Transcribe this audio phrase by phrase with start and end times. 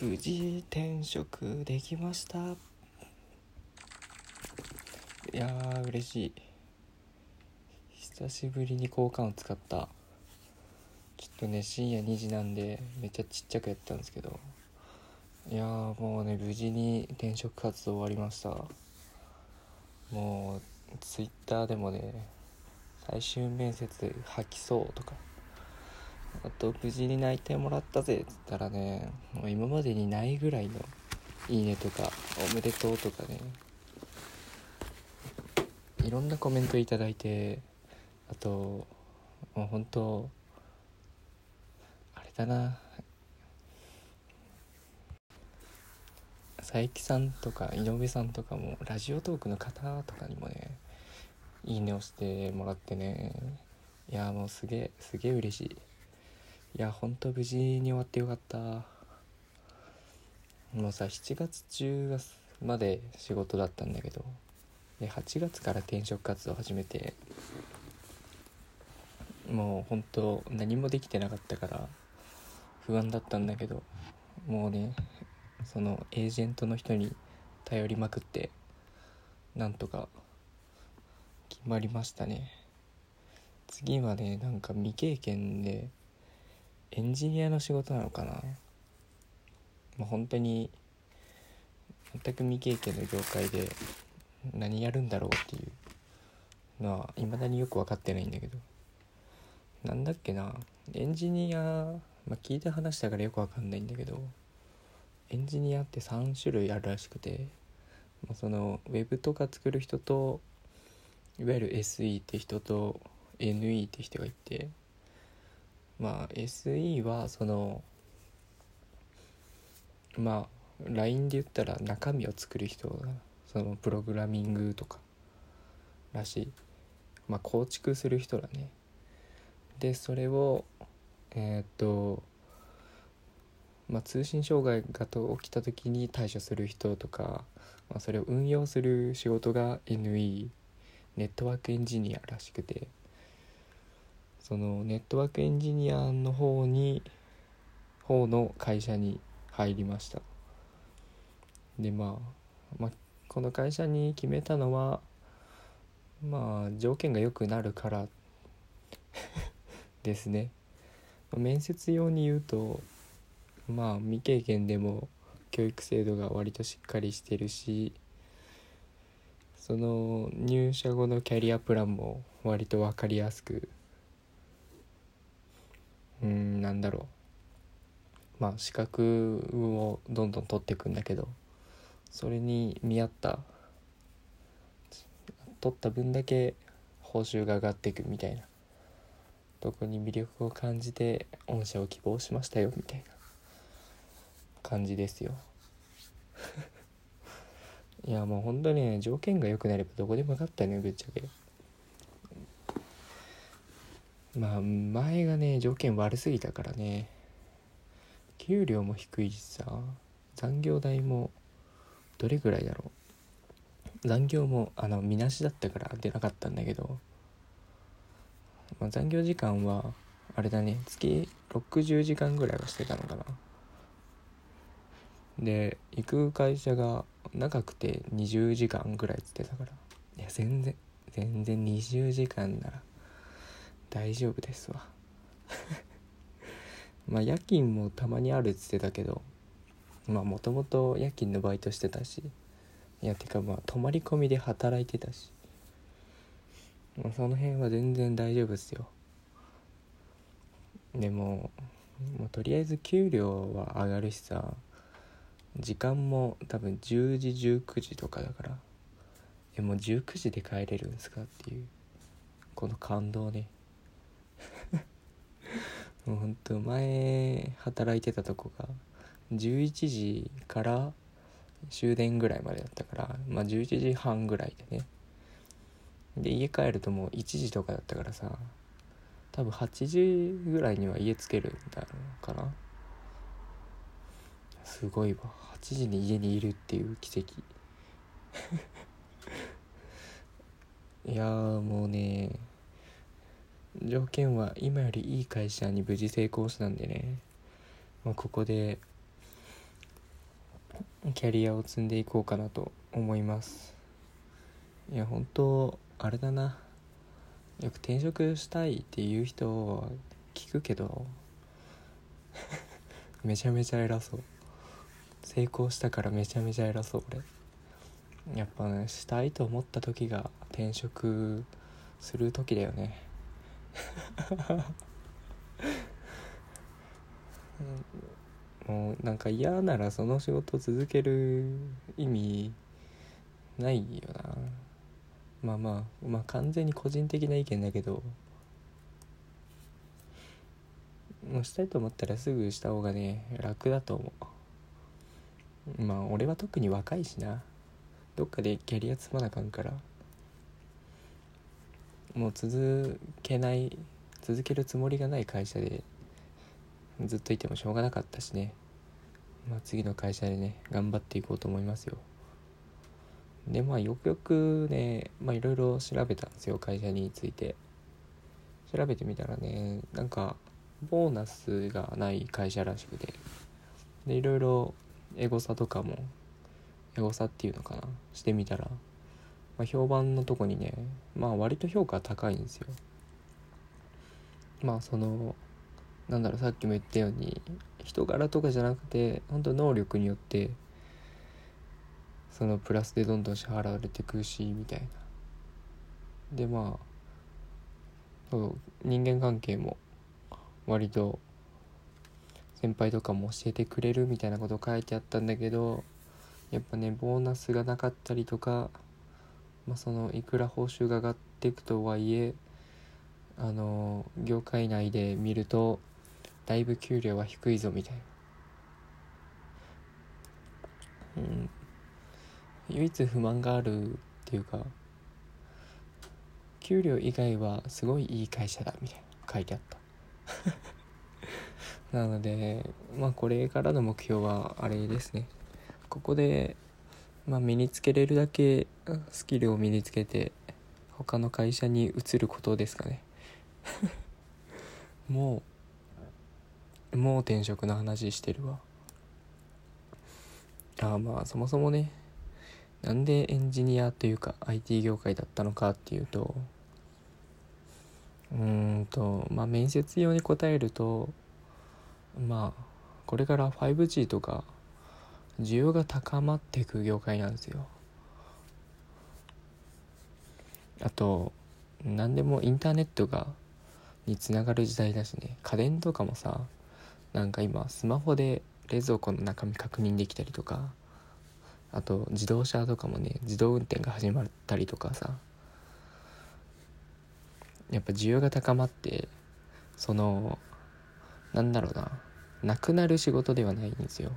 [0.00, 2.38] 無事転職できました。
[2.38, 2.42] い
[5.32, 6.32] やー嬉しい。
[7.90, 9.88] 久しぶりに交換を使った。
[11.16, 14.38] ちょっとね深夜2時なんでめっちゃちっちゃくやったんですけど。
[15.50, 18.50] いやーもうね無事に転職活動終わりました。
[20.12, 20.60] もう
[21.00, 22.24] ツイッターでもね
[23.10, 25.14] 最終面接吐きそうとか。
[26.44, 30.74] あと無事に内定もらったぜっつったらねもう今までにないぐらいの
[31.48, 32.10] いいねとか
[32.50, 33.40] おめでとうとかね
[36.04, 37.60] いろんなコメントいただいて
[38.30, 38.86] あと
[39.54, 40.28] もう本当
[42.14, 42.78] あれだな。
[46.58, 50.70] 佐伯さんとか井上さんとかもラジオトークの方とかにもね
[51.64, 53.32] いいねをしてもらってね。
[54.10, 55.76] いやもうすげえすげえ嬉しい。
[56.76, 58.58] いやほんと無事に終わってよかった。
[60.74, 64.22] もうさ7月10月まで仕事だったんだけど
[65.00, 67.14] で8月から転職活動始めて
[69.50, 71.88] もうほんと何もできてなかったから
[72.86, 73.82] 不安だったんだけど
[74.46, 74.92] もうね
[75.64, 77.14] そのエージェントの人に
[77.64, 78.50] 頼りまくって
[79.56, 80.08] なんとか
[81.48, 82.52] 決まりましたね。
[83.68, 85.88] 次はねなんか未経験で
[86.90, 88.42] エンジニアの仕事なのかな？
[89.98, 90.70] もう本当に
[92.24, 93.68] 全く未経験の業界で
[94.54, 95.68] 何やるんだろうってい
[96.80, 98.58] うのは未だによく分かってないんだけど。
[99.84, 100.54] なんだっけな？
[100.94, 101.58] エンジニア、
[102.26, 104.20] まあ、聞いて話したからよく分かんないんだけど。
[105.30, 107.48] エンジニアって3種類あるらしくて、
[108.26, 110.40] まあ、そのウェブとか作る人と
[111.38, 112.98] いわゆる SE って人と
[113.38, 114.68] NE って人がいて。
[115.98, 117.82] まあ SE はその
[120.16, 120.46] ま
[120.82, 123.08] あ LINE で言ったら中身を作る人が
[123.52, 124.98] そのプログラミングとか
[126.12, 126.52] らしい。
[127.28, 128.70] まあ構築する人だね。
[129.80, 130.64] でそれを
[131.32, 132.22] えー、っと
[133.88, 137.44] まあ、通信障害がと起きた時に対処する人とか、
[137.88, 140.48] まあ、それを運用する仕事が NE
[141.16, 142.88] ネットワークエンジニアらしくて。
[144.40, 147.02] そのネットワークエンジニアの方に
[148.02, 149.20] 方の会社に
[149.52, 150.20] 入りました。
[151.78, 152.90] でまあ、まあ、
[153.28, 155.00] この会社に決めたのは
[156.26, 158.06] まあ条件が良くなるから
[160.02, 160.50] ですね。
[161.36, 162.80] 面接用に言うと
[163.68, 165.08] まあ未経験でも
[165.50, 167.92] 教育制度が割としっかりしてるし
[169.56, 173.68] その入社後のキャリアプランも割と分かりやすく
[176.22, 177.06] うんなんだろ
[178.40, 178.42] う。
[178.42, 181.28] まあ資格をどんどん取っていくんだけど
[182.10, 183.40] それに見合った
[185.60, 186.54] 取った分だけ
[187.00, 188.42] 報酬が上がっていくみたいな。
[189.60, 193.18] とこに魅力を感じて御社を希望しましたよみたいな。
[194.62, 195.32] 感じですよ。
[198.06, 201.24] いやもうほんとね条件が良くなればどこでもよかったねぶっちゃけ。
[204.36, 207.08] まあ前がね条件悪すぎたからね。
[208.38, 209.64] 給料も低いしさ
[210.36, 211.30] 残業代も
[212.18, 212.84] どれぐらいだろ
[214.04, 214.08] う。
[214.08, 216.98] 残業もあのみなしだったから出なかったんだけど、
[218.78, 219.92] まあ、残業時間は
[220.36, 220.78] あれだね。
[220.86, 223.24] 月60時間ぐらいはしてたのかな。
[225.38, 229.72] で行く会社が長くて20時間ぐらいっつってたから。
[230.16, 230.74] いや全然
[231.10, 232.82] 全然20時間なら
[233.90, 234.86] 大丈夫ですわ。
[237.08, 239.22] まあ夜勤もたまにあるっつってたけど
[240.06, 242.22] まあもともと夜勤のバイトしてたし
[243.02, 245.30] いやてかまあ泊まり込みで働いてたし、
[246.96, 248.88] まあ、その辺は全然大丈夫っすよ。
[250.94, 251.50] でも、
[252.18, 254.54] まあ、とりあえず給料は上がるしさ
[255.58, 258.58] 時間も多分10時19時とかだから
[259.56, 261.66] えもう19時で帰れるんすかっていう
[262.54, 263.48] この感動ね。
[266.08, 268.66] もうほんと前働いてたとこが
[269.30, 270.92] 11時から
[271.68, 274.86] 終電ぐらいまでだったからまあ11時半ぐらいでね。
[276.16, 278.38] で家帰るともう1時とかだったからさ
[279.32, 281.88] 多分8時ぐらいには家つけるんだろ
[282.22, 282.54] うかな。
[284.64, 285.18] すごいわ。
[285.60, 287.34] 8時に家にいるっていう奇跡。
[291.04, 292.30] いやもうね
[293.82, 297.18] 条件は今よりいい会社に無事成功したんでね。
[298.04, 298.78] もうここで
[301.14, 303.74] キャリアを積んでいこうかなと思います。
[304.92, 306.58] いや本当あれだな。
[307.60, 309.88] よく転職したいっていう人は
[310.34, 311.06] 聞くけど
[313.22, 314.20] めちゃめちゃ偉そう。
[315.22, 317.20] 成功したからめちゃめちゃ偉そう俺。
[318.36, 321.44] やっぱねしたいと思った時が転職
[322.00, 323.07] する時だよね。
[328.66, 331.44] もうなんか嫌ならその仕事続ける
[331.96, 332.52] 意味
[333.58, 334.34] ないよな。
[335.42, 338.02] まあまあまあ完全に個人的な意見だけど。
[341.30, 344.12] もうしたいと思ったらすぐした方がね楽だと思
[345.78, 345.82] う。
[345.82, 347.42] まあ俺は特に若いしな。
[348.16, 349.72] どっかでキャリア積まなあかんから。
[352.18, 353.78] もう続けない
[354.22, 355.84] 続けるつもりがない会社で
[357.06, 358.52] ずっといてもしょうがなかったしね。
[359.48, 361.96] まあ次の会社でね頑張っていこうと思いますよ。
[363.46, 367.54] でまあよくよくねまあいろいろ調べたんですよ会社について。
[368.76, 370.34] 調べてみたらねなんか
[370.90, 373.14] ボーナスがない会社らしくて。
[374.08, 374.74] でいろいろ
[375.16, 375.98] エゴサとかも
[376.96, 377.82] エゴサっていうのかな？
[378.12, 378.68] してみたら、
[379.58, 380.72] まあ、評判のとこにね
[381.16, 382.68] まあ割と評価高いんですよ。
[384.62, 385.34] まあその
[386.08, 387.42] なんだろうさっきも言ったように
[387.84, 390.50] 人柄とかじゃなくて本当能力によって
[392.30, 394.86] そのプラスでどんどん支払われてくしみたいな。
[396.36, 396.88] でまあ
[398.30, 399.76] そう人間関係も
[400.66, 401.18] 割と
[402.60, 405.82] 先輩とかも教えてくれるみたいなこと書いてあったんだけど
[406.50, 408.70] やっぱねボーナスがなかったりとか、
[409.68, 412.34] まあ、そのいくら報酬が上がっていくとはいえ
[413.36, 415.78] あの業界内で見ると
[416.46, 417.94] だいぶ給料は低いぞみたい
[421.16, 421.50] な、うん、
[422.70, 424.60] 唯一不満があるっていうか
[426.60, 429.78] 給料以外はすごいいい会社だみたいな書いてあった。
[431.96, 432.68] なので
[432.98, 435.28] まあこれからの目標はあれですね。
[435.88, 436.56] ここで、
[437.28, 438.66] まあ、身につけれるだけ
[439.10, 440.32] スキルを身につけて
[440.92, 443.02] 他の会社に移ることですかね。
[445.10, 445.42] も
[446.92, 448.58] うもう転職の話してるわ。
[450.80, 451.90] ああまあそもそもね
[452.80, 456.34] なんでエンジニアというか IT 業界だったのかっていうと
[458.32, 461.10] うんとまあ面接用に答えると
[462.26, 462.62] まあ
[463.04, 464.44] これから 5G とか
[465.40, 467.66] 需要が高まっていく業界なんですよ。
[470.82, 471.32] あと
[471.84, 473.26] 何でもインターネットが
[474.06, 475.36] につながる時代だしね。
[475.42, 476.40] 家電とかもさ
[477.12, 480.70] なんか今スマホで冷蔵庫の中身確認できたりとか
[481.72, 485.16] あと自動車とかもね自動運転が始まったりとかさ。
[487.70, 489.08] やっぱ需要が高まって
[489.76, 490.38] その
[491.34, 491.90] なんだろうな
[492.42, 494.12] なくなる仕事ではないんですよ。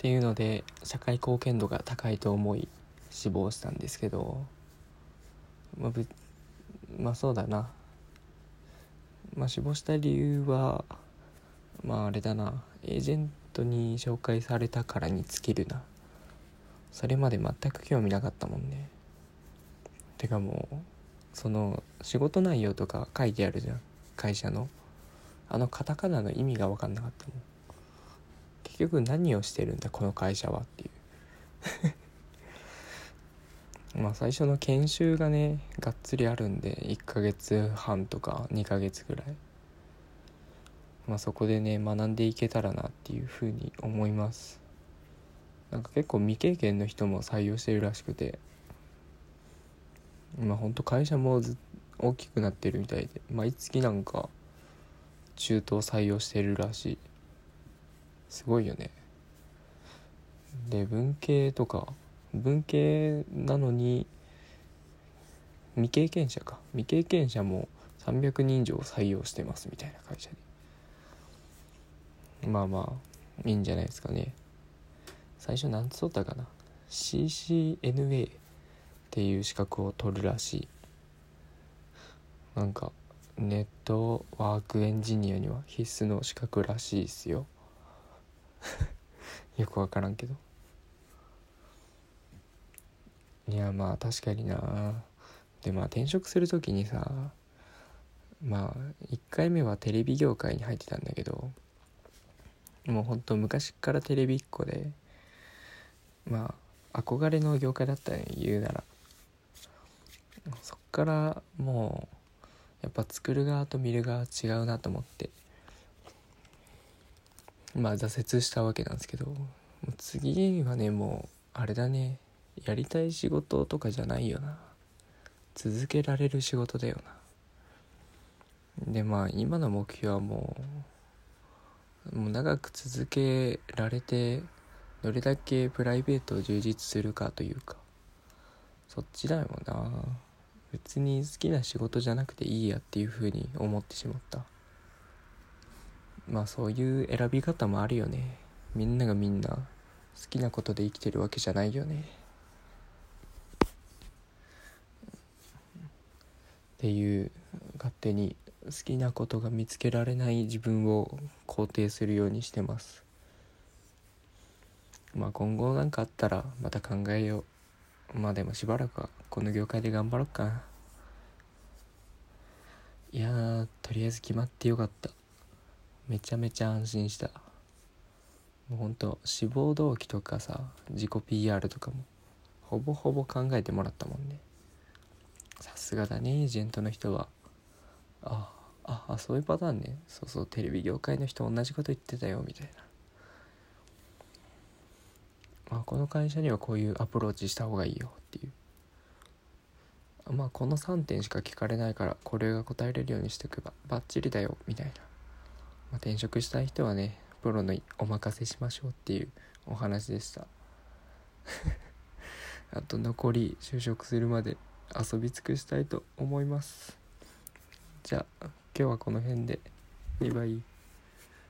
[0.00, 2.68] っていうので社会貢献度が高いと思い
[3.10, 4.46] 死亡したんですけど
[5.78, 5.92] まあ、
[6.98, 7.68] まあそうだな。
[9.36, 10.86] まあ死亡した理由は
[11.84, 12.62] まああれだな。
[12.82, 15.82] エージェントに紹介されたからに尽きるな。
[16.92, 18.88] それまで全く興味なかったもんね。
[20.16, 20.76] てかもう
[21.34, 23.80] その仕事内容とか書いてあるじゃん。
[24.16, 24.70] 会社の。
[25.50, 27.42] あのカタカナの意味が分かんなかったもん。
[28.80, 31.94] 局何をしてるんだこの会社はっていう。
[34.02, 39.26] まあ最初の研修がねがっつりあるんで1ヶ月半とか2ヶ月ぐらい。
[41.06, 44.60] まあそこでね学んでいけたらなっていうふうに思います。
[45.70, 48.38] なんか結構未経験の人も採用してるらしくて。
[50.38, 51.42] まあほんと会社も
[51.98, 54.28] 大きくなってるみたいで毎月なんか
[55.36, 56.98] 中東採用してるらしい。
[58.30, 58.90] すごいよね。
[60.68, 61.92] で文系とか
[62.32, 64.06] 文系なのに
[65.74, 66.58] 未経験者か。
[66.72, 67.68] 未経験者も
[68.06, 70.30] 300人以上採用してますみたいな会社
[72.42, 72.92] にまあま
[73.44, 74.32] あいいんじゃないですかね。
[75.38, 76.46] 最初何つったかな。
[76.88, 78.30] CCNA っ
[79.10, 80.68] ていう資格を取るらしい。
[82.54, 82.92] なんか
[83.36, 87.46] ネットワークエンジニアには必須の資格らしいっすよ。
[89.56, 90.34] よく分からんけど。
[93.48, 95.02] いやまあ確かにな。
[95.62, 97.32] でまあ転職する時にさ
[98.42, 101.52] まあ1回目はテレビ業界に入ってたんだけど
[102.86, 104.90] もうほんと昔からテレビっ子で
[106.26, 106.54] ま
[106.92, 108.84] あ憧れの業界だったね言うなら。
[110.62, 112.16] そっからもう
[112.82, 115.30] やっぱ作る側と見る側違うなと思って。
[117.74, 119.34] まあ挫折したわけなんですけど
[119.96, 122.18] 次はねもうあれだね。
[122.64, 124.58] やりたい仕事とかじゃないよな。
[125.54, 126.98] 続けられる仕事だよ
[128.86, 128.92] な。
[128.92, 130.56] でまあ今の目標はも
[132.12, 134.42] うもう長く続けられて
[135.02, 137.76] どれだけプライベートを充実するかというか
[138.88, 139.90] そっちだよな。
[140.72, 144.44] 別に好きな仕事じゃなくていいやっていうふうに思ってしまった。
[146.30, 148.36] まあそういう選び方もあるよね。
[148.74, 149.58] みんながみんな好
[150.30, 152.04] きなことで生きてるわけじゃないよね。
[153.60, 153.62] っ
[156.78, 157.30] ていう
[157.76, 163.04] 勝手に好きなことが見つけられない自分を肯定するようにしてます。
[165.14, 167.44] まあ今後何かあったらまた考えよ
[168.14, 168.18] う。
[168.18, 170.62] まあでもしばらくはこの業界で頑張ろうか
[173.12, 175.10] いやとりあえず決まってよかった。
[176.10, 177.28] めちゃめちゃ安心した。
[178.68, 182.04] もうほんと志望動機とかさ自己 PR とかも
[182.62, 184.40] ほぼほぼ考えてもらったもんね。
[185.60, 187.28] さすがだねエージェントの人は。
[188.24, 188.50] あ
[188.82, 190.00] ああそういうパターンね。
[190.08, 192.82] そうそうテレビ業界の人同じこと言ってたよみたいな。
[195.70, 198.48] まあこの会社にはこういうアプローチした方がいいよってい
[200.28, 200.32] う。
[200.32, 204.92] まあこの3点しか聞かれないからこれが答えれるようにしておけばバッチリだよみたいな、
[205.90, 209.28] まあ、転職したい人はねプロのお任せしましょうっていう
[209.66, 210.46] お話でした。
[212.72, 214.56] あと残り就職するまで
[214.94, 216.96] 遊び尽くしたいと思います。
[218.02, 219.58] じゃあ今日はこの辺で。
[220.20, 220.69] バイバイ。